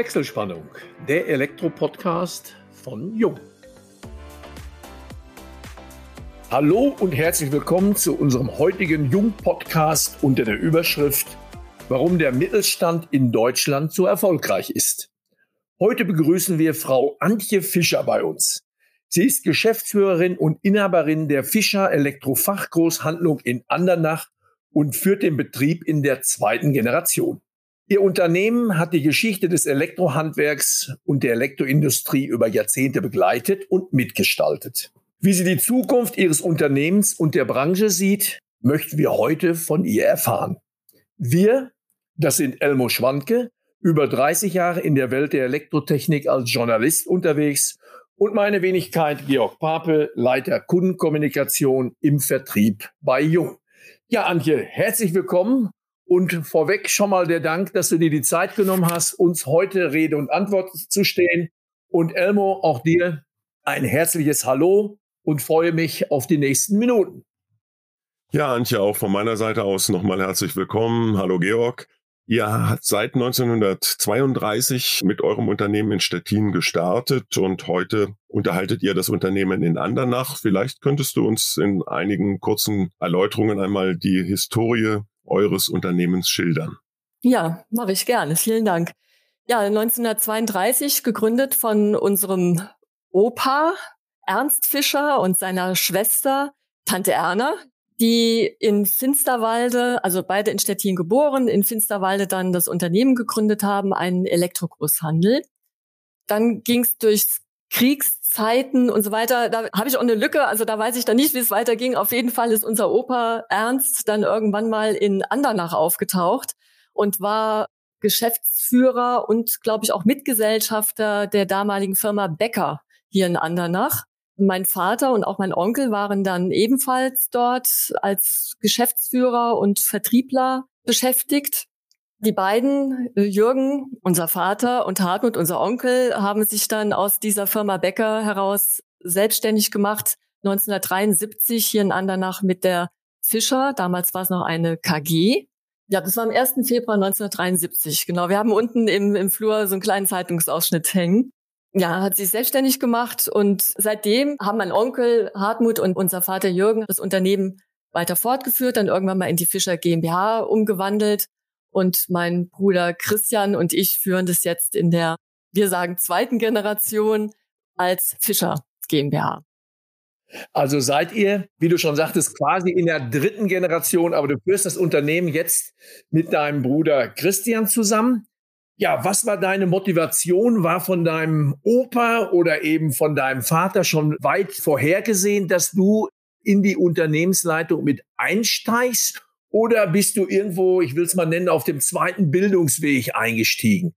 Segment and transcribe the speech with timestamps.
[0.00, 0.62] Wechselspannung,
[1.08, 3.38] der Elektro-Podcast von Jung.
[6.50, 11.36] Hallo und herzlich willkommen zu unserem heutigen Jung-Podcast unter der Überschrift
[11.90, 15.10] Warum der Mittelstand in Deutschland so erfolgreich ist.
[15.78, 18.62] Heute begrüßen wir Frau Antje Fischer bei uns.
[19.08, 24.30] Sie ist Geschäftsführerin und Inhaberin der Fischer Elektrofachgroßhandlung in Andernach
[24.72, 27.42] und führt den Betrieb in der zweiten Generation.
[27.92, 34.92] Ihr Unternehmen hat die Geschichte des Elektrohandwerks und der Elektroindustrie über Jahrzehnte begleitet und mitgestaltet.
[35.18, 40.04] Wie sie die Zukunft ihres Unternehmens und der Branche sieht, möchten wir heute von ihr
[40.04, 40.58] erfahren.
[41.18, 41.72] Wir,
[42.14, 47.76] das sind Elmo Schwanke, über 30 Jahre in der Welt der Elektrotechnik als Journalist unterwegs
[48.14, 53.58] und meine Wenigkeit Georg Pape, Leiter Kundenkommunikation im Vertrieb bei Jung.
[54.06, 55.70] Ja, Antje, herzlich willkommen
[56.10, 59.92] und vorweg schon mal der Dank, dass du dir die Zeit genommen hast, uns heute
[59.92, 61.50] Rede und Antwort zu stehen.
[61.88, 63.22] Und Elmo, auch dir
[63.62, 67.24] ein herzliches Hallo und freue mich auf die nächsten Minuten.
[68.32, 71.16] Ja, Antje, auch von meiner Seite aus nochmal herzlich willkommen.
[71.16, 71.86] Hallo Georg.
[72.26, 79.10] Ihr habt seit 1932 mit eurem Unternehmen in Stettin gestartet und heute unterhaltet ihr das
[79.10, 80.38] Unternehmen in Andernach.
[80.38, 86.76] Vielleicht könntest du uns in einigen kurzen Erläuterungen einmal die Historie eures Unternehmens schildern?
[87.22, 88.36] Ja, mache ich gerne.
[88.36, 88.92] Vielen Dank.
[89.46, 92.62] Ja, 1932 gegründet von unserem
[93.10, 93.74] Opa
[94.26, 96.52] Ernst Fischer und seiner Schwester
[96.84, 97.54] Tante Erna,
[98.00, 103.92] die in Finsterwalde, also beide in Stettin geboren, in Finsterwalde dann das Unternehmen gegründet haben,
[103.92, 105.42] einen Elektrogroßhandel.
[106.26, 107.40] Dann ging es durchs
[107.70, 111.16] Kriegszeiten und so weiter, da habe ich auch eine Lücke, also da weiß ich dann
[111.16, 111.94] nicht, wie es weiterging.
[111.94, 116.52] Auf jeden Fall ist unser Opa Ernst dann irgendwann mal in Andernach aufgetaucht
[116.92, 117.68] und war
[118.00, 124.04] Geschäftsführer und, glaube ich, auch Mitgesellschafter der damaligen Firma Becker hier in Andernach.
[124.36, 131.66] Mein Vater und auch mein Onkel waren dann ebenfalls dort als Geschäftsführer und Vertriebler beschäftigt.
[132.22, 137.46] Die beiden, äh, Jürgen, unser Vater, und Hartmut, unser Onkel, haben sich dann aus dieser
[137.46, 140.16] Firma Becker heraus selbstständig gemacht.
[140.44, 142.90] 1973 hier in Andernach mit der
[143.22, 143.72] Fischer.
[143.74, 145.46] Damals war es noch eine KG.
[145.88, 146.68] Ja, das war am 1.
[146.68, 148.06] Februar 1973.
[148.06, 148.28] Genau.
[148.28, 151.32] Wir haben unten im, im Flur so einen kleinen Zeitungsausschnitt hängen.
[151.72, 156.84] Ja, hat sich selbstständig gemacht und seitdem haben mein Onkel Hartmut und unser Vater Jürgen
[156.86, 161.26] das Unternehmen weiter fortgeführt, dann irgendwann mal in die Fischer GmbH umgewandelt
[161.70, 165.16] und mein Bruder Christian und ich führen das jetzt in der,
[165.52, 167.32] wir sagen, zweiten Generation
[167.76, 169.42] als Fischer GmbH.
[170.52, 174.66] Also seid ihr, wie du schon sagtest, quasi in der dritten Generation, aber du führst
[174.66, 175.74] das Unternehmen jetzt
[176.10, 178.26] mit deinem Bruder Christian zusammen.
[178.76, 180.62] Ja, was war deine Motivation?
[180.62, 186.08] War von deinem Opa oder eben von deinem Vater schon weit vorhergesehen, dass du
[186.42, 189.22] in die Unternehmensleitung mit einsteigst?
[189.50, 193.94] Oder bist du irgendwo, ich will es mal nennen, auf dem zweiten Bildungsweg eingestiegen?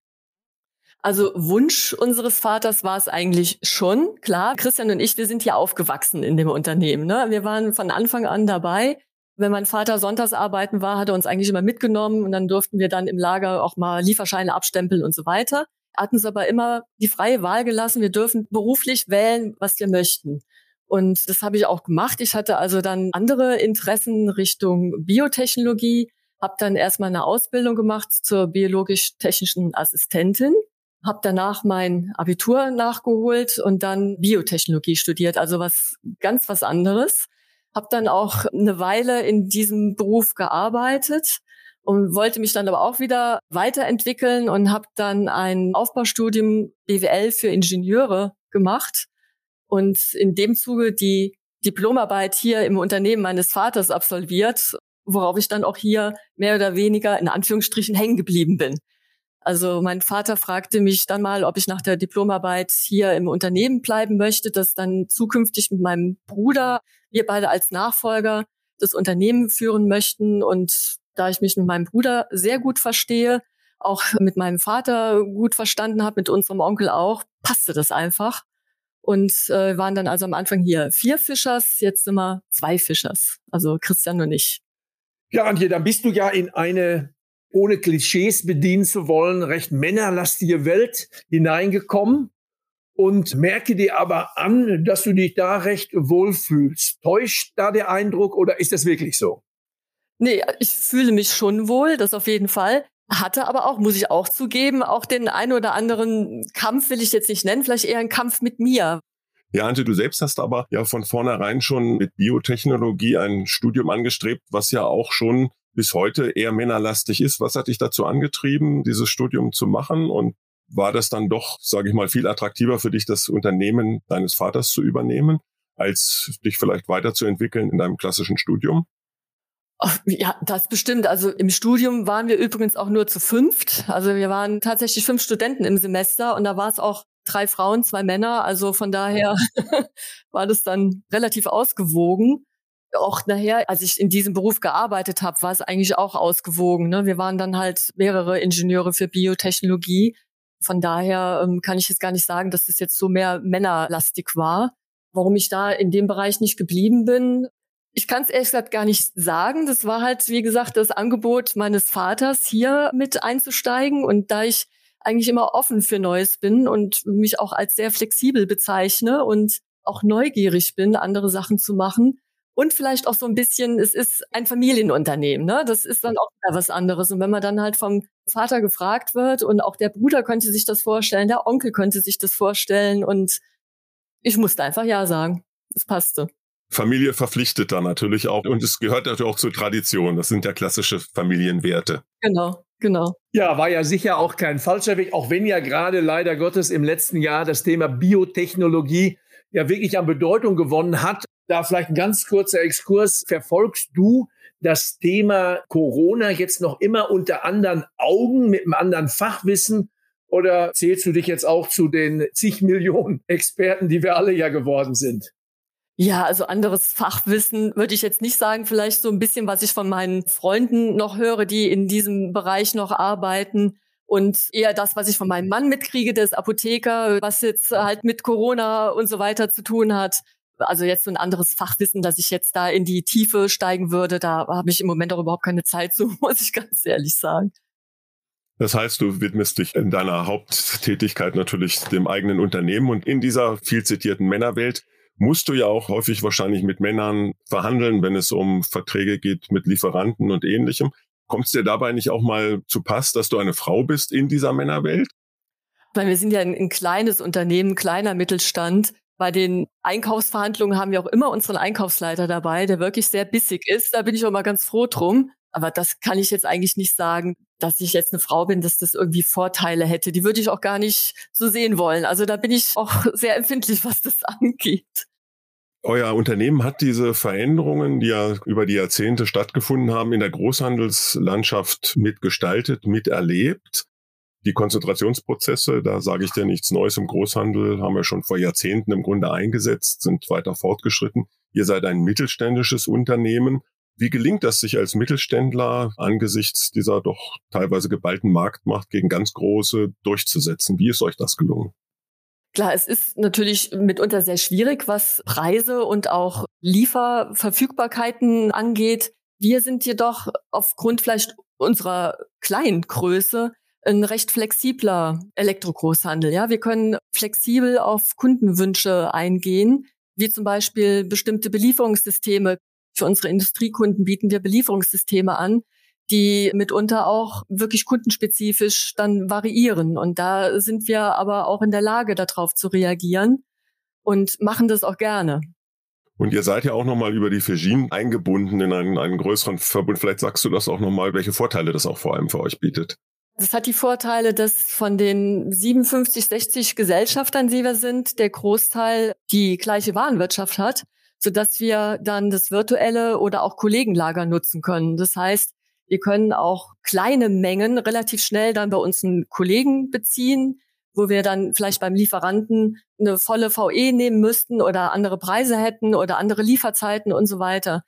[1.01, 4.15] Also Wunsch unseres Vaters war es eigentlich schon.
[4.21, 7.05] Klar, Christian und ich, wir sind hier aufgewachsen in dem Unternehmen.
[7.05, 7.25] Ne?
[7.29, 8.97] Wir waren von Anfang an dabei.
[9.35, 12.79] Wenn mein Vater sonntags arbeiten war, hat er uns eigentlich immer mitgenommen und dann durften
[12.79, 15.65] wir dann im Lager auch mal Lieferscheine abstempeln und so weiter.
[15.95, 18.01] Er hat uns aber immer die freie Wahl gelassen.
[18.01, 20.41] Wir dürfen beruflich wählen, was wir möchten.
[20.93, 22.21] Und das habe ich auch gemacht.
[22.21, 28.45] Ich hatte also dann andere Interessen Richtung Biotechnologie, habe dann erstmal eine Ausbildung gemacht zur
[28.45, 30.53] biologisch-technischen Assistentin,
[31.03, 37.25] habe danach mein Abitur nachgeholt und dann Biotechnologie studiert, also was ganz was anderes.
[37.73, 41.39] Habe dann auch eine Weile in diesem Beruf gearbeitet
[41.81, 47.47] und wollte mich dann aber auch wieder weiterentwickeln und habe dann ein Aufbaustudium BWL für
[47.47, 49.07] Ingenieure gemacht
[49.73, 51.35] und in dem Zuge die
[51.65, 57.19] Diplomarbeit hier im Unternehmen meines Vaters absolviert, worauf ich dann auch hier mehr oder weniger
[57.19, 58.77] in Anführungsstrichen hängen geblieben bin.
[59.41, 63.81] Also mein Vater fragte mich dann mal, ob ich nach der Diplomarbeit hier im Unternehmen
[63.81, 68.45] bleiben möchte, das dann zukünftig mit meinem Bruder, wir beide als Nachfolger
[68.77, 70.43] das Unternehmen führen möchten.
[70.43, 73.41] Und da ich mich mit meinem Bruder sehr gut verstehe,
[73.79, 78.43] auch mit meinem Vater gut verstanden habe, mit unserem Onkel auch, passte das einfach
[79.03, 83.37] und äh, waren dann also am Anfang hier vier Fischers, jetzt sind wir zwei Fischers,
[83.51, 84.61] also Christian und ich.
[85.29, 87.13] Ja, Antje, dann bist du ja in eine,
[87.51, 92.31] ohne Klischees bedienen zu wollen, recht männerlastige Welt hineingekommen
[92.95, 97.01] und merke dir aber an, dass du dich da recht wohlfühlst.
[97.01, 99.43] Täuscht da der Eindruck oder ist das wirklich so?
[100.19, 102.85] Nee, ich fühle mich schon wohl, das auf jeden Fall.
[103.09, 107.11] Hatte aber auch, muss ich auch zugeben, auch den ein oder anderen Kampf will ich
[107.11, 108.99] jetzt nicht nennen, vielleicht eher ein Kampf mit mir.
[109.51, 114.41] Ja, Ante, du selbst hast aber ja von vornherein schon mit Biotechnologie ein Studium angestrebt,
[114.49, 117.39] was ja auch schon bis heute eher männerlastig ist.
[117.39, 120.09] Was hat dich dazu angetrieben, dieses Studium zu machen?
[120.09, 120.35] Und
[120.69, 124.69] war das dann doch, sage ich mal, viel attraktiver für dich, das Unternehmen deines Vaters
[124.69, 125.39] zu übernehmen,
[125.75, 128.85] als dich vielleicht weiterzuentwickeln in deinem klassischen Studium?
[130.05, 131.07] Ja, das bestimmt.
[131.07, 133.85] Also im Studium waren wir übrigens auch nur zu fünft.
[133.87, 137.83] Also wir waren tatsächlich fünf Studenten im Semester und da war es auch drei Frauen,
[137.83, 138.43] zwei Männer.
[138.45, 139.35] Also von daher
[140.31, 142.45] war das dann relativ ausgewogen.
[142.95, 146.89] Auch nachher, als ich in diesem Beruf gearbeitet habe, war es eigentlich auch ausgewogen.
[146.89, 147.05] Ne?
[147.05, 150.15] Wir waren dann halt mehrere Ingenieure für Biotechnologie.
[150.61, 154.29] Von daher ähm, kann ich jetzt gar nicht sagen, dass das jetzt so mehr männerlastig
[154.35, 154.73] war.
[155.11, 157.47] Warum ich da in dem Bereich nicht geblieben bin,
[157.93, 159.65] ich kann es ehrlich gesagt gar nicht sagen.
[159.67, 164.03] Das war halt, wie gesagt, das Angebot meines Vaters, hier mit einzusteigen.
[164.03, 164.65] Und da ich
[164.99, 170.01] eigentlich immer offen für Neues bin und mich auch als sehr flexibel bezeichne und auch
[170.03, 172.19] neugierig bin, andere Sachen zu machen.
[172.55, 175.63] Und vielleicht auch so ein bisschen, es ist ein Familienunternehmen, ne?
[175.65, 177.11] Das ist dann auch wieder was anderes.
[177.11, 180.65] Und wenn man dann halt vom Vater gefragt wird und auch der Bruder könnte sich
[180.65, 183.39] das vorstellen, der Onkel könnte sich das vorstellen und
[184.21, 185.43] ich musste einfach Ja sagen.
[185.75, 186.27] Es passte.
[186.73, 188.43] Familie verpflichtet da natürlich auch.
[188.45, 190.17] Und es gehört natürlich auch zur Tradition.
[190.17, 192.03] Das sind ja klassische Familienwerte.
[192.21, 193.13] Genau, genau.
[193.31, 196.83] Ja, war ja sicher auch kein falscher Weg, auch wenn ja gerade leider Gottes im
[196.83, 199.17] letzten Jahr das Thema Biotechnologie
[199.51, 201.25] ja wirklich an Bedeutung gewonnen hat.
[201.47, 203.23] Da vielleicht ein ganz kurzer Exkurs.
[203.27, 204.27] Verfolgst du
[204.59, 209.89] das Thema Corona jetzt noch immer unter anderen Augen, mit einem anderen Fachwissen?
[210.27, 214.49] Oder zählst du dich jetzt auch zu den zig Millionen Experten, die wir alle ja
[214.49, 215.31] geworden sind?
[215.95, 218.65] Ja, also anderes Fachwissen würde ich jetzt nicht sagen.
[218.65, 222.73] Vielleicht so ein bisschen, was ich von meinen Freunden noch höre, die in diesem Bereich
[222.73, 223.77] noch arbeiten.
[224.05, 228.03] Und eher das, was ich von meinem Mann mitkriege, der ist Apotheker, was jetzt halt
[228.03, 230.21] mit Corona und so weiter zu tun hat.
[230.57, 234.19] Also jetzt so ein anderes Fachwissen, dass ich jetzt da in die Tiefe steigen würde,
[234.19, 237.51] da habe ich im Moment auch überhaupt keine Zeit zu, muss ich ganz ehrlich sagen.
[238.59, 243.57] Das heißt, du widmest dich in deiner Haupttätigkeit natürlich dem eigenen Unternehmen und in dieser
[243.57, 244.85] viel zitierten Männerwelt
[245.17, 249.65] musst du ja auch häufig wahrscheinlich mit Männern verhandeln, wenn es um Verträge geht mit
[249.65, 250.91] Lieferanten und ähnlichem.
[251.27, 254.27] Kommt es dir dabei nicht auch mal zu Pass, dass du eine Frau bist in
[254.27, 255.09] dieser Männerwelt?
[255.93, 258.93] Weil wir sind ja ein, ein kleines Unternehmen, kleiner Mittelstand.
[259.17, 263.93] Bei den Einkaufsverhandlungen haben wir auch immer unseren Einkaufsleiter dabei, der wirklich sehr bissig ist.
[263.93, 265.31] Da bin ich auch mal ganz froh drum.
[265.51, 268.77] Aber das kann ich jetzt eigentlich nicht sagen, dass ich jetzt eine Frau bin, dass
[268.77, 270.11] das irgendwie Vorteile hätte.
[270.11, 272.05] Die würde ich auch gar nicht so sehen wollen.
[272.05, 275.07] Also da bin ich auch sehr empfindlich, was das angeht.
[275.85, 281.95] Euer Unternehmen hat diese Veränderungen, die ja über die Jahrzehnte stattgefunden haben, in der Großhandelslandschaft
[281.97, 283.85] mitgestaltet, miterlebt.
[284.45, 288.91] Die Konzentrationsprozesse, da sage ich dir nichts Neues im Großhandel, haben wir schon vor Jahrzehnten
[288.91, 291.27] im Grunde eingesetzt, sind weiter fortgeschritten.
[291.51, 293.61] Ihr seid ein mittelständisches Unternehmen.
[293.95, 299.93] Wie gelingt das sich als Mittelständler angesichts dieser doch teilweise geballten Marktmacht gegen ganz große
[300.03, 300.79] durchzusetzen?
[300.79, 301.73] Wie ist euch das gelungen?
[302.55, 309.13] Klar, es ist natürlich mitunter sehr schwierig, was Preise und auch Lieferverfügbarkeiten angeht.
[309.39, 313.53] Wir sind jedoch aufgrund vielleicht unserer kleinen Größe
[313.85, 316.31] ein recht flexibler Elektrogroßhandel.
[316.31, 322.57] Ja, wir können flexibel auf Kundenwünsche eingehen, wie zum Beispiel bestimmte Belieferungssysteme
[322.93, 325.61] für unsere Industriekunden bieten wir Belieferungssysteme an,
[326.11, 329.97] die mitunter auch wirklich kundenspezifisch dann variieren.
[329.97, 333.43] Und da sind wir aber auch in der Lage, darauf zu reagieren
[334.03, 335.41] und machen das auch gerne.
[336.17, 339.97] Und ihr seid ja auch nochmal über die Fegin eingebunden in einen, einen größeren Verbund.
[339.97, 342.97] Vielleicht sagst du das auch nochmal, welche Vorteile das auch vor allem für euch bietet.
[343.35, 349.13] Das hat die Vorteile, dass von den 57, 60 Gesellschaftern, die wir sind, der Großteil
[349.31, 350.83] die gleiche Warenwirtschaft hat
[351.23, 354.97] sodass wir dann das virtuelle oder auch Kollegenlager nutzen können.
[354.97, 355.53] Das heißt,
[355.87, 360.61] wir können auch kleine Mengen relativ schnell dann bei uns einen Kollegen beziehen,
[360.93, 365.95] wo wir dann vielleicht beim Lieferanten eine volle VE nehmen müssten oder andere Preise hätten
[365.95, 367.83] oder andere Lieferzeiten und so weiter.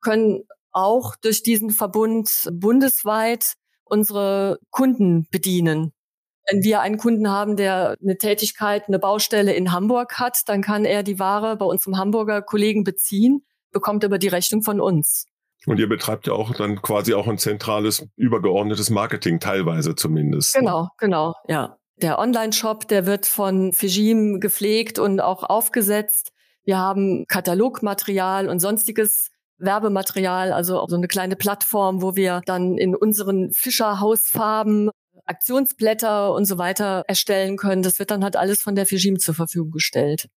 [0.00, 0.42] Können
[0.72, 3.54] auch durch diesen Verbund bundesweit
[3.84, 5.92] unsere Kunden bedienen.
[6.50, 10.84] Wenn wir einen Kunden haben, der eine Tätigkeit, eine Baustelle in Hamburg hat, dann kann
[10.84, 15.26] er die Ware bei unserem Hamburger Kollegen beziehen, bekommt aber die Rechnung von uns.
[15.66, 20.54] Und ihr betreibt ja auch dann quasi auch ein zentrales, übergeordnetes Marketing, teilweise zumindest.
[20.56, 20.60] Ne?
[20.60, 21.76] Genau, genau, ja.
[21.96, 26.32] Der Online-Shop, der wird von Fijim gepflegt und auch aufgesetzt.
[26.64, 32.96] Wir haben Katalogmaterial und sonstiges Werbematerial, also so eine kleine Plattform, wo wir dann in
[32.96, 34.90] unseren Fischerhausfarben
[35.30, 37.82] Aktionsblätter und so weiter erstellen können.
[37.82, 40.28] Das wird dann halt alles von der Fijim zur Verfügung gestellt.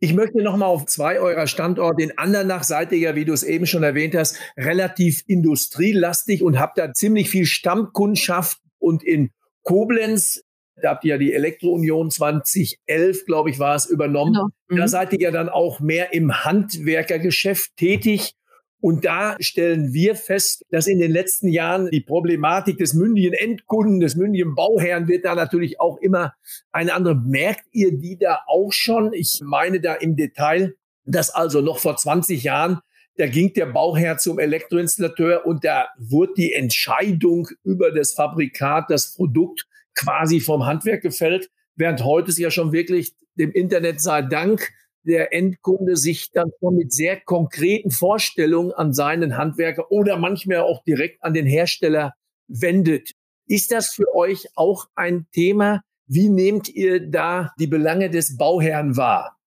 [0.00, 2.04] Ich möchte noch mal auf zwei eurer Standorte.
[2.04, 6.60] In Andernach seid ihr ja, wie du es eben schon erwähnt hast, relativ industrielastig und
[6.60, 8.58] habt da ziemlich viel Stammkundschaft.
[8.78, 9.30] Und in
[9.64, 10.44] Koblenz,
[10.80, 14.34] da habt ihr ja die Elektrounion 2011, glaube ich, war es, übernommen.
[14.34, 14.48] Genau.
[14.68, 14.76] Mhm.
[14.76, 18.34] Da seid ihr ja dann auch mehr im Handwerkergeschäft tätig.
[18.80, 23.98] Und da stellen wir fest, dass in den letzten Jahren die Problematik des mündigen Endkunden,
[23.98, 26.34] des mündigen Bauherrn wird da natürlich auch immer
[26.70, 27.16] eine andere.
[27.16, 29.12] Merkt ihr die da auch schon?
[29.12, 32.80] Ich meine da im Detail, dass also noch vor 20 Jahren
[33.18, 39.14] da ging der Bauherr zum Elektroinstallateur und da wurde die Entscheidung über das Fabrikat, das
[39.14, 39.66] Produkt
[39.96, 44.70] quasi vom Handwerk gefällt, während heute es ja schon wirklich dem Internet sei Dank
[45.02, 50.82] der Endkunde sich dann schon mit sehr konkreten Vorstellungen an seinen Handwerker oder manchmal auch
[50.84, 52.14] direkt an den Hersteller
[52.48, 53.12] wendet.
[53.46, 55.82] Ist das für euch auch ein Thema?
[56.06, 59.38] Wie nehmt ihr da die Belange des Bauherrn wahr?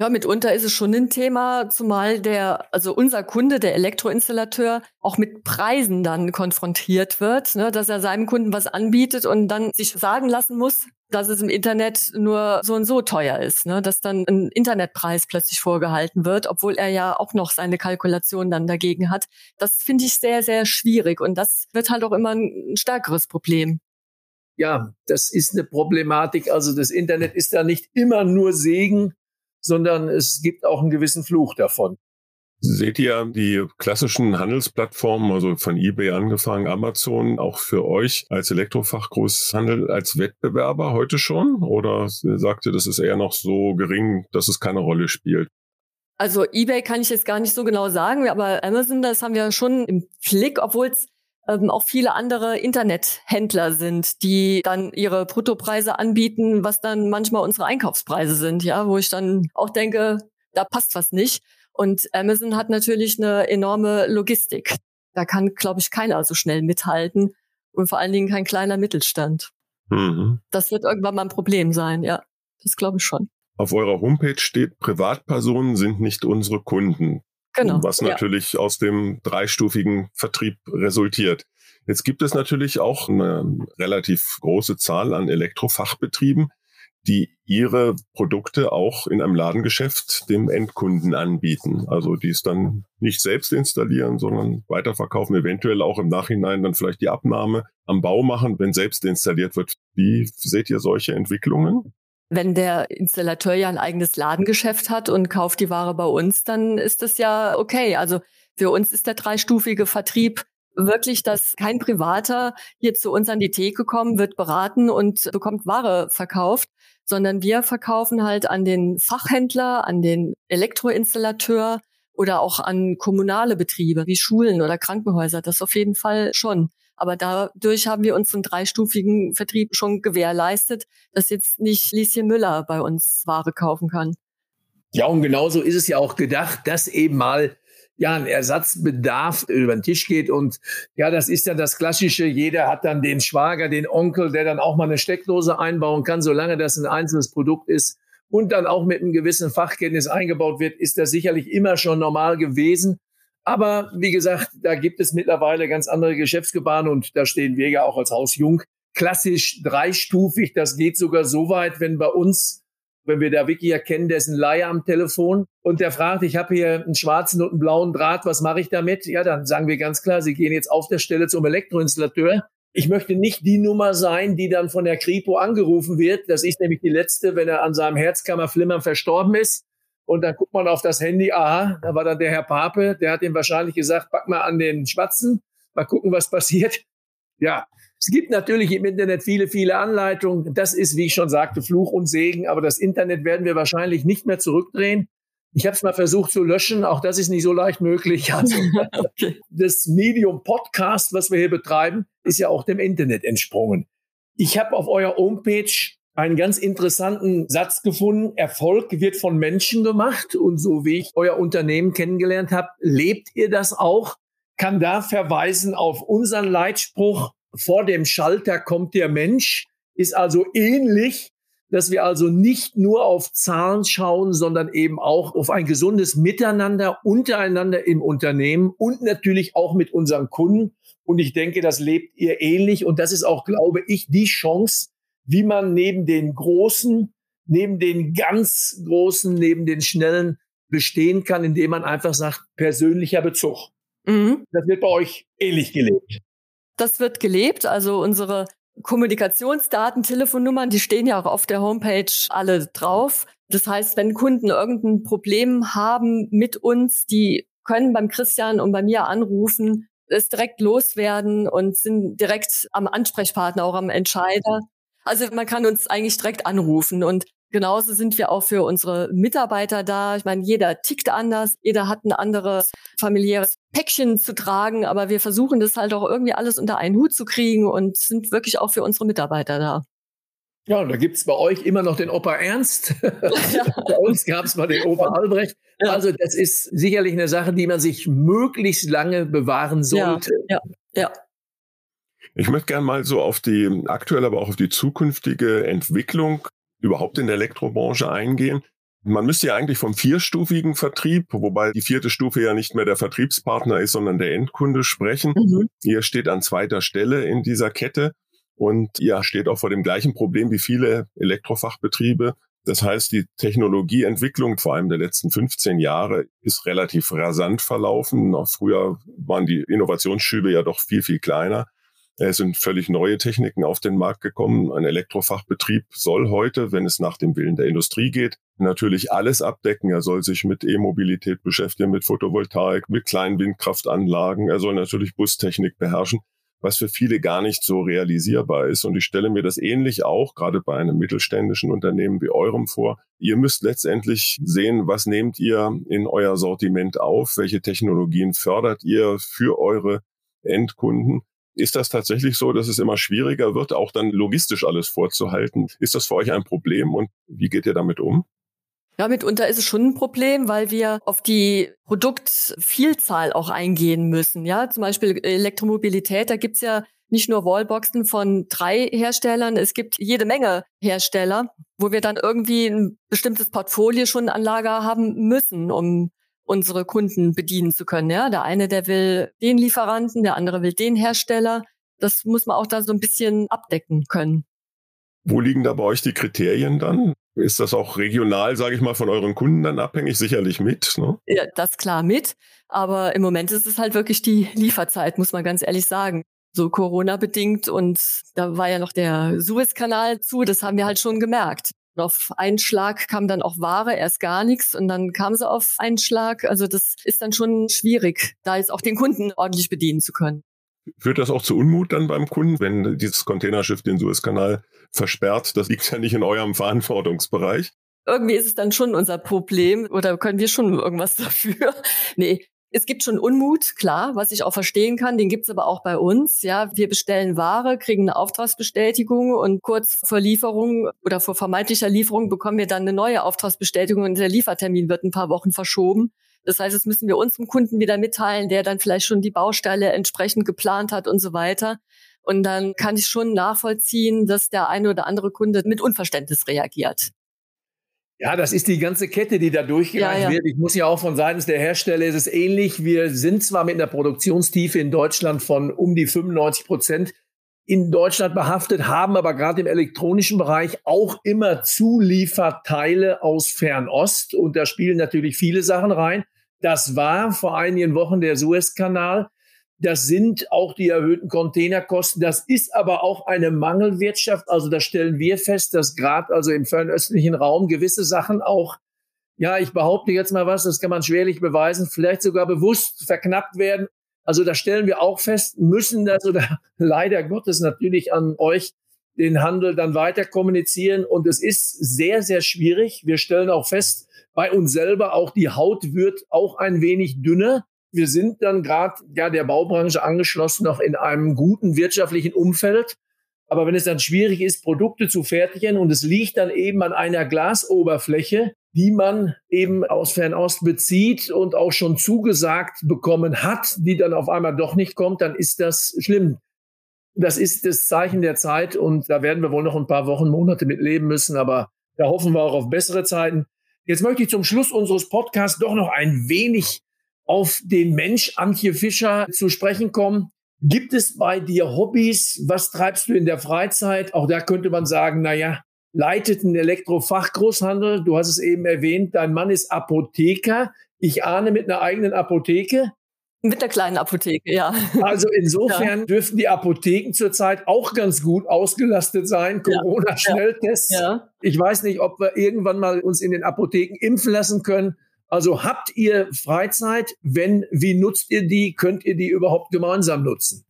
[0.00, 5.16] Ja, mitunter ist es schon ein Thema, zumal der, also unser Kunde, der Elektroinstallateur, auch
[5.16, 9.92] mit Preisen dann konfrontiert wird, ne, dass er seinem Kunden was anbietet und dann sich
[9.92, 13.82] sagen lassen muss, dass es im Internet nur so und so teuer ist, ne?
[13.82, 18.66] dass dann ein Internetpreis plötzlich vorgehalten wird, obwohl er ja auch noch seine Kalkulation dann
[18.66, 19.26] dagegen hat.
[19.58, 23.80] Das finde ich sehr, sehr schwierig und das wird halt auch immer ein stärkeres Problem.
[24.56, 26.50] Ja, das ist eine Problematik.
[26.50, 29.14] Also das Internet ist da nicht immer nur Segen,
[29.60, 31.96] sondern es gibt auch einen gewissen Fluch davon.
[32.64, 39.90] Seht ihr die klassischen Handelsplattformen, also von eBay angefangen, Amazon, auch für euch als Elektrofachgroßhandel
[39.90, 41.64] als Wettbewerber heute schon?
[41.64, 45.48] Oder sagt ihr, das ist eher noch so gering, dass es keine Rolle spielt?
[46.18, 49.50] Also eBay kann ich jetzt gar nicht so genau sagen, aber Amazon, das haben wir
[49.50, 51.08] schon im Blick, obwohl es
[51.48, 57.66] ähm, auch viele andere Internethändler sind, die dann ihre Bruttopreise anbieten, was dann manchmal unsere
[57.66, 60.18] Einkaufspreise sind, ja, wo ich dann auch denke,
[60.52, 61.42] da passt was nicht.
[61.72, 64.76] Und Amazon hat natürlich eine enorme Logistik.
[65.14, 67.34] Da kann, glaube ich, keiner so schnell mithalten
[67.72, 69.50] und vor allen Dingen kein kleiner Mittelstand.
[69.88, 70.40] Mhm.
[70.50, 72.22] Das wird irgendwann mal ein Problem sein, ja.
[72.62, 73.28] Das glaube ich schon.
[73.56, 77.22] Auf eurer Homepage steht, Privatpersonen sind nicht unsere Kunden.
[77.54, 77.82] Genau.
[77.82, 78.60] Was natürlich ja.
[78.60, 81.44] aus dem dreistufigen Vertrieb resultiert.
[81.86, 86.48] Jetzt gibt es natürlich auch eine relativ große Zahl an Elektrofachbetrieben,
[87.06, 91.84] die ihre Produkte auch in einem Ladengeschäft dem Endkunden anbieten.
[91.88, 97.00] Also die es dann nicht selbst installieren, sondern weiterverkaufen, eventuell auch im Nachhinein dann vielleicht
[97.00, 99.74] die Abnahme am Bau machen, wenn selbst installiert wird.
[99.94, 101.92] Wie seht ihr solche Entwicklungen?
[102.30, 106.78] Wenn der Installateur ja ein eigenes Ladengeschäft hat und kauft die Ware bei uns, dann
[106.78, 107.96] ist das ja okay.
[107.96, 108.20] Also
[108.56, 113.50] für uns ist der dreistufige Vertrieb wirklich, dass kein Privater hier zu uns an die
[113.50, 116.68] Theke kommt, wird beraten und bekommt Ware verkauft,
[117.04, 121.80] sondern wir verkaufen halt an den Fachhändler, an den Elektroinstallateur
[122.14, 125.42] oder auch an kommunale Betriebe wie Schulen oder Krankenhäuser.
[125.42, 126.70] Das auf jeden Fall schon.
[126.96, 132.80] Aber dadurch haben wir unseren dreistufigen Vertrieb schon gewährleistet, dass jetzt nicht Lieschen Müller bei
[132.80, 134.14] uns Ware kaufen kann.
[134.92, 137.56] Ja, und genauso ist es ja auch gedacht, dass eben mal
[138.02, 140.28] ja, ein Ersatzbedarf über den Tisch geht.
[140.28, 140.58] Und
[140.96, 142.26] ja, das ist ja das Klassische.
[142.26, 146.20] Jeder hat dann den Schwager, den Onkel, der dann auch mal eine Steckdose einbauen kann,
[146.20, 150.80] solange das ein einzelnes Produkt ist und dann auch mit einem gewissen Fachkenntnis eingebaut wird,
[150.80, 152.98] ist das sicherlich immer schon normal gewesen.
[153.44, 157.84] Aber wie gesagt, da gibt es mittlerweile ganz andere Geschäftsgebaren und da stehen wir ja
[157.84, 158.62] auch als Haus Jung
[158.94, 160.54] klassisch dreistufig.
[160.54, 162.61] Das geht sogar so weit, wenn bei uns
[163.04, 166.36] wenn wir da Vicky erkennen, der ist ein Laie am Telefon und der fragt, ich
[166.36, 169.06] habe hier einen schwarzen und einen blauen Draht, was mache ich damit?
[169.06, 172.44] Ja, dann sagen wir ganz klar, Sie gehen jetzt auf der Stelle zum Elektroinstallateur.
[172.72, 176.28] Ich möchte nicht die Nummer sein, die dann von der Kripo angerufen wird.
[176.28, 179.64] Das ist nämlich die letzte, wenn er an seinem Herzkammerflimmern verstorben ist.
[180.04, 183.12] Und dann guckt man auf das Handy, aha, da war dann der Herr Pape, der
[183.12, 185.42] hat ihm wahrscheinlich gesagt, pack mal an den Schwatzen,
[185.74, 186.80] mal gucken, was passiert.
[187.38, 187.66] Ja,
[188.04, 190.54] es gibt natürlich im Internet viele, viele Anleitungen.
[190.54, 192.48] Das ist, wie ich schon sagte, Fluch und Segen.
[192.48, 195.06] Aber das Internet werden wir wahrscheinlich nicht mehr zurückdrehen.
[195.54, 196.84] Ich habe es mal versucht zu löschen.
[196.84, 198.32] Auch das ist nicht so leicht möglich.
[198.34, 198.56] Also
[198.98, 199.38] okay.
[199.50, 203.86] das Medium Podcast, was wir hier betreiben, ist ja auch dem Internet entsprungen.
[204.36, 205.70] Ich habe auf eurer Homepage
[206.16, 208.36] einen ganz interessanten Satz gefunden.
[208.36, 210.34] Erfolg wird von Menschen gemacht.
[210.34, 214.16] Und so wie ich euer Unternehmen kennengelernt habe, lebt ihr das auch?
[214.56, 221.32] Kann da verweisen auf unseren Leitspruch, vor dem Schalter kommt der Mensch, ist also ähnlich
[221.72, 226.98] dass wir also nicht nur auf Zahlen schauen, sondern eben auch auf ein gesundes Miteinander
[227.02, 230.76] untereinander im Unternehmen und natürlich auch mit unseren Kunden.
[231.02, 232.84] Und ich denke, das lebt ihr ähnlich.
[232.84, 234.90] Und das ist auch, glaube ich, die Chance,
[235.24, 237.14] wie man neben den großen,
[237.46, 243.70] neben den ganz großen, neben den schnellen bestehen kann, indem man einfach sagt, persönlicher Bezug.
[244.04, 244.44] Mhm.
[244.52, 246.20] Das wird bei euch ähnlich gelebt.
[246.76, 247.66] Das wird gelebt.
[247.66, 248.46] Also unsere
[248.82, 253.26] Kommunikationsdaten, Telefonnummern, die stehen ja auch auf der Homepage alle drauf.
[253.48, 258.82] Das heißt, wenn Kunden irgendein Problem haben mit uns, die können beim Christian und bei
[258.82, 264.60] mir anrufen, es direkt loswerden und sind direkt am Ansprechpartner, auch am Entscheider.
[265.04, 269.84] Also man kann uns eigentlich direkt anrufen und Genauso sind wir auch für unsere Mitarbeiter
[269.84, 270.16] da.
[270.16, 275.20] Ich meine, jeder tickt anders, jeder hat ein anderes familiäres Päckchen zu tragen, aber wir
[275.20, 278.72] versuchen das halt auch irgendwie alles unter einen Hut zu kriegen und sind wirklich auch
[278.72, 279.82] für unsere Mitarbeiter da.
[280.66, 282.94] Ja, und da gibt's bei euch immer noch den Opa Ernst.
[283.02, 283.10] Ja.
[283.86, 285.56] bei uns gab's mal den Opa Albrecht.
[285.80, 285.92] Ja.
[285.92, 290.30] Also das ist sicherlich eine Sache, die man sich möglichst lange bewahren sollte.
[290.48, 290.60] Ja,
[290.94, 291.02] ja.
[291.02, 291.12] ja.
[292.34, 296.48] Ich möchte gerne mal so auf die aktuelle, aber auch auf die zukünftige Entwicklung
[296.82, 298.62] überhaupt in der Elektrobranche eingehen.
[299.04, 302.96] Man müsste ja eigentlich vom vierstufigen Vertrieb, wobei die vierte Stufe ja nicht mehr der
[302.96, 305.32] Vertriebspartner ist, sondern der Endkunde sprechen.
[305.34, 305.68] Mhm.
[305.82, 308.12] Ihr steht an zweiter Stelle in dieser Kette
[308.54, 312.34] und ihr steht auch vor dem gleichen Problem wie viele Elektrofachbetriebe.
[312.64, 318.30] Das heißt, die Technologieentwicklung, vor allem der letzten 15 Jahre, ist relativ rasant verlaufen.
[318.30, 321.66] Noch früher waren die Innovationsschübe ja doch viel, viel kleiner.
[322.24, 324.70] Es sind völlig neue Techniken auf den Markt gekommen.
[324.70, 329.90] Ein Elektrofachbetrieb soll heute, wenn es nach dem Willen der Industrie geht, natürlich alles abdecken.
[329.90, 334.48] Er soll sich mit E-Mobilität beschäftigen, mit Photovoltaik, mit kleinen Windkraftanlagen.
[334.48, 336.20] Er soll natürlich Bustechnik beherrschen,
[336.60, 338.84] was für viele gar nicht so realisierbar ist.
[338.84, 343.00] Und ich stelle mir das ähnlich auch gerade bei einem mittelständischen Unternehmen wie eurem vor.
[343.18, 347.36] Ihr müsst letztendlich sehen, was nehmt ihr in euer Sortiment auf?
[347.36, 350.02] Welche Technologien fördert ihr für eure
[350.44, 351.22] Endkunden?
[351.54, 355.66] Ist das tatsächlich so, dass es immer schwieriger wird, auch dann logistisch alles vorzuhalten?
[355.80, 358.24] Ist das für euch ein Problem und wie geht ihr damit um?
[358.98, 364.44] Ja, mitunter ist es schon ein Problem, weil wir auf die Produktvielzahl auch eingehen müssen.
[364.44, 369.96] Ja, zum Beispiel Elektromobilität, da gibt's ja nicht nur Wallboxen von drei Herstellern, es gibt
[369.98, 375.70] jede Menge Hersteller, wo wir dann irgendwie ein bestimmtes Portfolio schon an Lager haben müssen,
[375.70, 376.10] um
[376.44, 378.10] unsere Kunden bedienen zu können.
[378.10, 381.62] Ja, der eine, der will den Lieferanten, der andere will den Hersteller.
[381.98, 384.44] Das muss man auch da so ein bisschen abdecken können.
[385.24, 387.14] Wo liegen da bei euch die Kriterien dann?
[387.34, 390.18] Ist das auch regional, sage ich mal, von euren Kunden dann abhängig?
[390.18, 390.94] Sicherlich mit.
[390.98, 391.18] Ne?
[391.26, 392.34] Ja, das klar mit.
[392.68, 396.24] Aber im Moment ist es halt wirklich die Lieferzeit, muss man ganz ehrlich sagen.
[396.54, 397.98] So Corona-bedingt und
[398.34, 401.70] da war ja noch der Suezkanal zu, das haben wir halt schon gemerkt.
[401.94, 405.48] Und auf einen Schlag kam dann auch Ware, erst gar nichts und dann kam sie
[405.48, 406.44] auf einen Schlag.
[406.44, 410.42] Also das ist dann schon schwierig, da jetzt auch den Kunden ordentlich bedienen zu können.
[410.98, 415.56] Führt das auch zu Unmut dann beim Kunden, wenn dieses Containerschiff den Suezkanal versperrt?
[415.56, 417.72] Das liegt ja nicht in eurem Verantwortungsbereich.
[418.04, 421.74] Irgendwie ist es dann schon unser Problem oder können wir schon irgendwas dafür?
[422.16, 425.18] Nee, es gibt schon Unmut, klar, was ich auch verstehen kann.
[425.18, 426.42] Den gibt's aber auch bei uns.
[426.42, 432.28] Ja, wir bestellen Ware, kriegen eine Auftragsbestätigung und kurz vor Lieferung oder vor vermeintlicher Lieferung
[432.28, 436.12] bekommen wir dann eine neue Auftragsbestätigung und der Liefertermin wird ein paar Wochen verschoben.
[436.44, 439.92] Das heißt, das müssen wir unserem Kunden wieder mitteilen, der dann vielleicht schon die Baustelle
[439.92, 441.78] entsprechend geplant hat und so weiter.
[442.22, 447.10] Und dann kann ich schon nachvollziehen, dass der eine oder andere Kunde mit Unverständnis reagiert.
[448.24, 450.30] Ja, das ist die ganze Kette, die da durchgereicht ja, ja.
[450.30, 450.46] wird.
[450.46, 452.84] Ich muss ja auch von seitens der Hersteller ist es ähnlich.
[452.84, 457.14] Wir sind zwar mit einer Produktionstiefe in Deutschland von um die 95 Prozent
[457.66, 464.34] in Deutschland behaftet, haben aber gerade im elektronischen Bereich auch immer Zulieferteile aus Fernost.
[464.34, 466.24] Und da spielen natürlich viele Sachen rein.
[466.60, 469.30] Das war vor einigen Wochen der Suezkanal.
[469.82, 472.22] Das sind auch die erhöhten Containerkosten.
[472.22, 474.48] Das ist aber auch eine Mangelwirtschaft.
[474.48, 478.76] Also da stellen wir fest, dass gerade also im fernöstlichen Raum gewisse Sachen auch,
[479.38, 483.58] ja, ich behaupte jetzt mal was, das kann man schwerlich beweisen, vielleicht sogar bewusst verknappt
[483.58, 483.88] werden.
[484.22, 488.74] Also da stellen wir auch fest, müssen das oder leider Gottes natürlich an euch
[489.18, 491.04] den Handel dann weiter kommunizieren.
[491.04, 493.02] Und es ist sehr, sehr schwierig.
[493.04, 497.66] Wir stellen auch fest, bei uns selber auch die Haut wird auch ein wenig dünner
[497.92, 502.96] wir sind dann gerade ja der Baubranche angeschlossen, noch in einem guten wirtschaftlichen Umfeld.
[503.46, 506.94] Aber wenn es dann schwierig ist, Produkte zu fertigen und es liegt dann eben an
[506.94, 513.98] einer Glasoberfläche, die man eben aus Fernost bezieht und auch schon zugesagt bekommen hat, die
[513.98, 516.38] dann auf einmal doch nicht kommt, dann ist das schlimm.
[517.14, 520.30] Das ist das Zeichen der Zeit und da werden wir wohl noch ein paar Wochen,
[520.30, 523.44] Monate mit leben müssen, aber da hoffen wir auch auf bessere Zeiten.
[523.84, 526.80] Jetzt möchte ich zum Schluss unseres Podcasts doch noch ein wenig
[527.24, 530.30] auf den Mensch Antje Fischer zu sprechen kommen.
[530.60, 532.44] Gibt es bei dir Hobbys?
[532.46, 534.14] Was treibst du in der Freizeit?
[534.14, 538.04] Auch da könnte man sagen, na ja, leitet einen Elektrofachgroßhandel.
[538.04, 540.72] Du hast es eben erwähnt, dein Mann ist Apotheker.
[540.98, 542.92] Ich ahne mit einer eigenen Apotheke.
[543.44, 544.72] Mit der kleinen Apotheke, ja.
[545.00, 546.04] Also insofern ja.
[546.06, 549.64] dürften die Apotheken zurzeit auch ganz gut ausgelastet sein.
[549.64, 550.90] Corona-Schnelltests.
[550.90, 551.00] Ja.
[551.00, 551.28] ja.
[551.40, 554.96] Ich weiß nicht, ob wir irgendwann mal uns in den Apotheken impfen lassen können.
[555.32, 557.14] Also habt ihr Freizeit?
[557.22, 558.74] Wenn, wie nutzt ihr die?
[558.74, 560.66] Könnt ihr die überhaupt gemeinsam nutzen?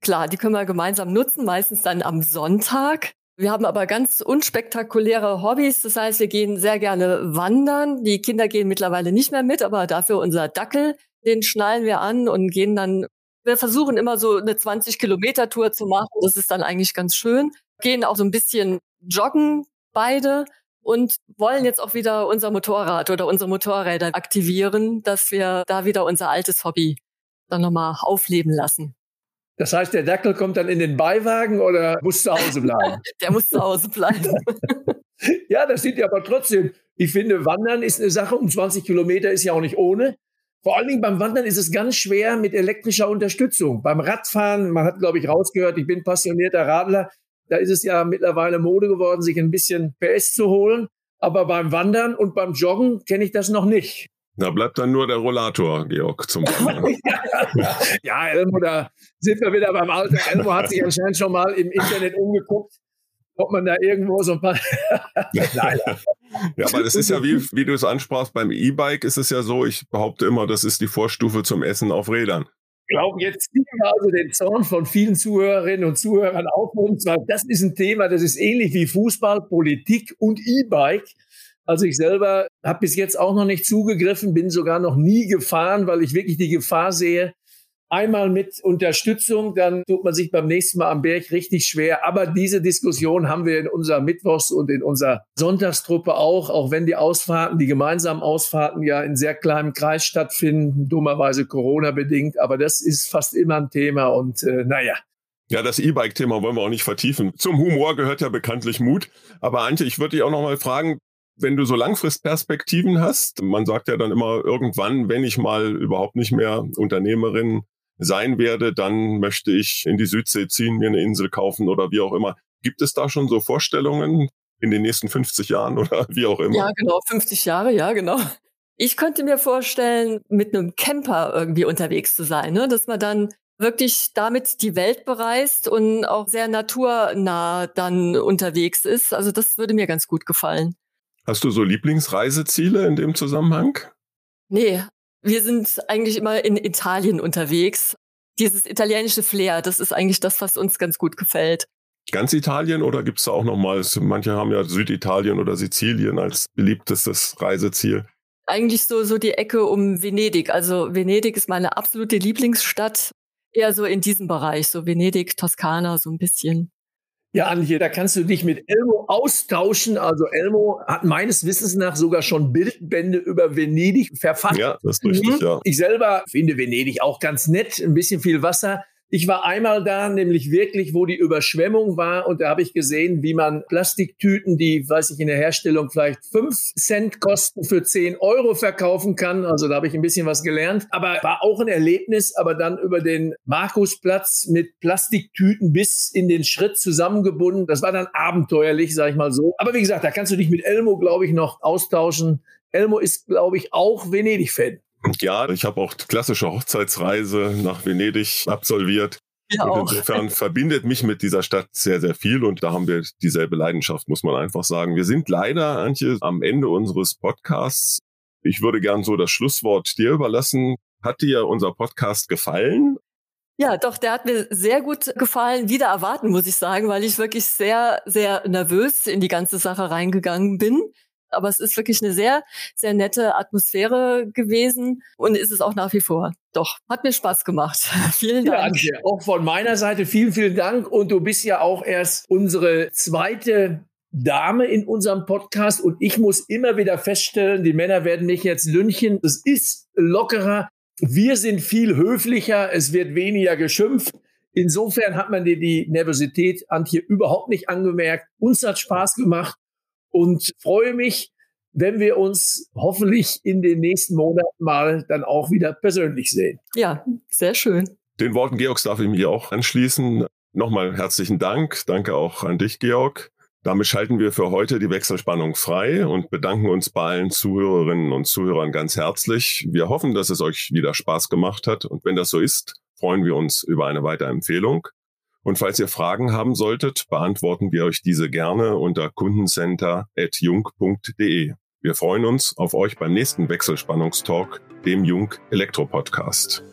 [0.00, 3.12] Klar, die können wir gemeinsam nutzen, meistens dann am Sonntag.
[3.36, 5.82] Wir haben aber ganz unspektakuläre Hobbys.
[5.82, 8.02] Das heißt, wir gehen sehr gerne wandern.
[8.02, 12.30] Die Kinder gehen mittlerweile nicht mehr mit, aber dafür unser Dackel, den schnallen wir an
[12.30, 13.04] und gehen dann,
[13.44, 16.08] wir versuchen immer so eine 20 Kilometer Tour zu machen.
[16.22, 17.50] Das ist dann eigentlich ganz schön.
[17.82, 20.46] Gehen auch so ein bisschen joggen beide
[20.88, 26.06] und wollen jetzt auch wieder unser Motorrad oder unsere Motorräder aktivieren, dass wir da wieder
[26.06, 26.96] unser altes Hobby
[27.50, 28.94] dann nochmal aufleben lassen.
[29.58, 33.02] Das heißt, der Dackel kommt dann in den Beiwagen oder muss zu Hause bleiben?
[33.20, 34.34] der muss zu Hause bleiben.
[35.50, 36.72] ja, das sieht ja aber trotzdem.
[36.96, 38.36] Ich finde, Wandern ist eine Sache.
[38.36, 40.16] Um 20 Kilometer ist ja auch nicht ohne.
[40.62, 43.82] Vor allen Dingen beim Wandern ist es ganz schwer mit elektrischer Unterstützung.
[43.82, 47.10] Beim Radfahren, man hat, glaube ich, rausgehört, ich bin passionierter Radler.
[47.48, 50.88] Da ist es ja mittlerweile Mode geworden, sich ein bisschen PS zu holen.
[51.20, 54.06] Aber beim Wandern und beim Joggen kenne ich das noch nicht.
[54.36, 56.44] Da bleibt dann nur der Rollator, Georg, zum
[58.04, 60.16] Ja, Elmo, da sind wir wieder beim Alter.
[60.30, 62.74] Elmo hat sich anscheinend schon mal im Internet umgeguckt,
[63.34, 64.56] ob man da irgendwo so ein paar.
[65.32, 65.80] Nein.
[66.56, 69.42] Ja, aber es ist ja, wie, wie du es ansprachst, beim E-Bike ist es ja
[69.42, 72.48] so, ich behaupte immer, das ist die Vorstufe zum Essen auf Rädern.
[72.88, 77.18] Glaube, jetzt ziehen wir also den Zorn von vielen Zuhörerinnen und Zuhörern auf uns, weil
[77.26, 81.06] das ist ein Thema, das ist ähnlich wie Fußball, Politik und E-Bike.
[81.66, 85.86] Also ich selber habe bis jetzt auch noch nicht zugegriffen, bin sogar noch nie gefahren,
[85.86, 87.34] weil ich wirklich die Gefahr sehe.
[87.90, 92.06] Einmal mit Unterstützung, dann tut man sich beim nächsten Mal am Berg richtig schwer.
[92.06, 96.84] Aber diese Diskussion haben wir in unserer Mittwochs- und in unserer Sonntagstruppe auch, auch wenn
[96.84, 102.38] die Ausfahrten, die gemeinsamen Ausfahrten ja in sehr kleinem Kreis stattfinden, dummerweise Corona-bedingt.
[102.38, 104.94] Aber das ist fast immer ein Thema und äh, naja,
[105.50, 107.32] ja, das E-Bike-Thema wollen wir auch nicht vertiefen.
[107.38, 109.08] Zum Humor gehört ja bekanntlich Mut.
[109.40, 110.98] Aber Antje, ich würde dich auch noch mal fragen,
[111.36, 116.16] wenn du so Langfristperspektiven hast, man sagt ja dann immer irgendwann, wenn ich mal überhaupt
[116.16, 117.62] nicht mehr Unternehmerin
[117.98, 122.00] sein werde, dann möchte ich in die Südsee ziehen, mir eine Insel kaufen oder wie
[122.00, 122.36] auch immer.
[122.62, 124.28] Gibt es da schon so Vorstellungen
[124.60, 126.56] in den nächsten 50 Jahren oder wie auch immer?
[126.56, 128.18] Ja, genau, 50 Jahre, ja, genau.
[128.76, 132.68] Ich könnte mir vorstellen, mit einem Camper irgendwie unterwegs zu sein, ne?
[132.68, 139.12] dass man dann wirklich damit die Welt bereist und auch sehr naturnah dann unterwegs ist.
[139.12, 140.76] Also das würde mir ganz gut gefallen.
[141.26, 143.78] Hast du so Lieblingsreiseziele in dem Zusammenhang?
[144.48, 144.82] Nee,
[145.22, 147.96] wir sind eigentlich immer in Italien unterwegs.
[148.38, 151.66] Dieses italienische Flair, das ist eigentlich das, was uns ganz gut gefällt.
[152.10, 156.46] Ganz Italien oder gibt es da auch nochmals, manche haben ja Süditalien oder Sizilien als
[156.54, 158.06] beliebtestes Reiseziel?
[158.46, 160.48] Eigentlich so, so die Ecke um Venedig.
[160.48, 163.10] Also Venedig ist meine absolute Lieblingsstadt.
[163.52, 166.70] Eher so in diesem Bereich, so Venedig, Toskana, so ein bisschen.
[167.38, 169.96] Ja, Antje, da kannst du dich mit Elmo austauschen.
[169.96, 174.58] Also Elmo hat meines Wissens nach sogar schon Bildbände über Venedig verfasst.
[174.58, 175.46] Ja, das ist richtig, mhm.
[175.46, 175.60] ja.
[175.62, 178.82] Ich selber finde Venedig auch ganz nett, ein bisschen viel Wasser.
[179.10, 182.26] Ich war einmal da, nämlich wirklich, wo die Überschwemmung war.
[182.26, 186.26] Und da habe ich gesehen, wie man Plastiktüten, die, weiß ich, in der Herstellung vielleicht
[186.30, 189.46] fünf Cent kosten, für zehn Euro verkaufen kann.
[189.46, 190.86] Also da habe ich ein bisschen was gelernt.
[190.90, 196.44] Aber war auch ein Erlebnis, aber dann über den Markusplatz mit Plastiktüten bis in den
[196.44, 197.66] Schritt zusammengebunden.
[197.66, 199.54] Das war dann abenteuerlich, sage ich mal so.
[199.56, 202.42] Aber wie gesagt, da kannst du dich mit Elmo, glaube ich, noch austauschen.
[202.72, 204.80] Elmo ist, glaube ich, auch Venedig-Fan.
[205.20, 209.18] Ja, ich habe auch klassische Hochzeitsreise nach Venedig absolviert.
[209.50, 213.02] Ja, und insofern verbindet mich mit dieser Stadt sehr, sehr viel und da haben wir
[213.22, 214.94] dieselbe Leidenschaft, muss man einfach sagen.
[214.94, 218.00] Wir sind leider, Antje, am Ende unseres Podcasts.
[218.42, 220.76] Ich würde gern so das Schlusswort dir überlassen.
[221.02, 222.98] Hat dir unser Podcast gefallen?
[223.56, 225.68] Ja, doch, der hat mir sehr gut gefallen.
[225.68, 229.90] Wieder erwarten, muss ich sagen, weil ich wirklich sehr, sehr nervös in die ganze Sache
[229.90, 230.80] reingegangen bin.
[231.30, 232.42] Aber es ist wirklich eine sehr,
[232.74, 236.32] sehr nette Atmosphäre gewesen und ist es auch nach wie vor.
[236.52, 237.78] Doch, hat mir Spaß gemacht.
[238.12, 238.82] vielen Dank.
[238.82, 240.90] Ja, auch von meiner Seite vielen, vielen Dank.
[240.90, 246.40] Und du bist ja auch erst unsere zweite Dame in unserem Podcast und ich muss
[246.40, 249.20] immer wieder feststellen, die Männer werden mich jetzt lünchen.
[249.22, 250.68] Es ist lockerer.
[251.00, 252.72] Wir sind viel höflicher.
[252.72, 254.14] Es wird weniger geschimpft.
[254.52, 258.26] Insofern hat man dir die Nervosität, Antje, überhaupt nicht angemerkt.
[258.38, 259.56] Uns hat Spaß gemacht
[260.10, 261.32] und freue mich,
[261.72, 266.58] wenn wir uns hoffentlich in den nächsten Monaten mal dann auch wieder persönlich sehen.
[266.74, 267.88] Ja, sehr schön.
[268.20, 270.26] Den Worten Georgs darf ich mich auch anschließen.
[270.52, 271.82] Nochmal herzlichen Dank.
[271.86, 273.30] Danke auch an dich, Georg.
[273.62, 278.26] Damit schalten wir für heute die Wechselspannung frei und bedanken uns bei allen Zuhörerinnen und
[278.26, 279.68] Zuhörern ganz herzlich.
[279.70, 283.24] Wir hoffen, dass es euch wieder Spaß gemacht hat und wenn das so ist, freuen
[283.24, 284.88] wir uns über eine Weiterempfehlung.
[285.42, 291.52] Und falls ihr Fragen haben solltet, beantworten wir euch diese gerne unter kundencenter.jung.de.
[291.80, 296.64] Wir freuen uns auf euch beim nächsten Wechselspannungstalk, dem Jung Elektro Podcast.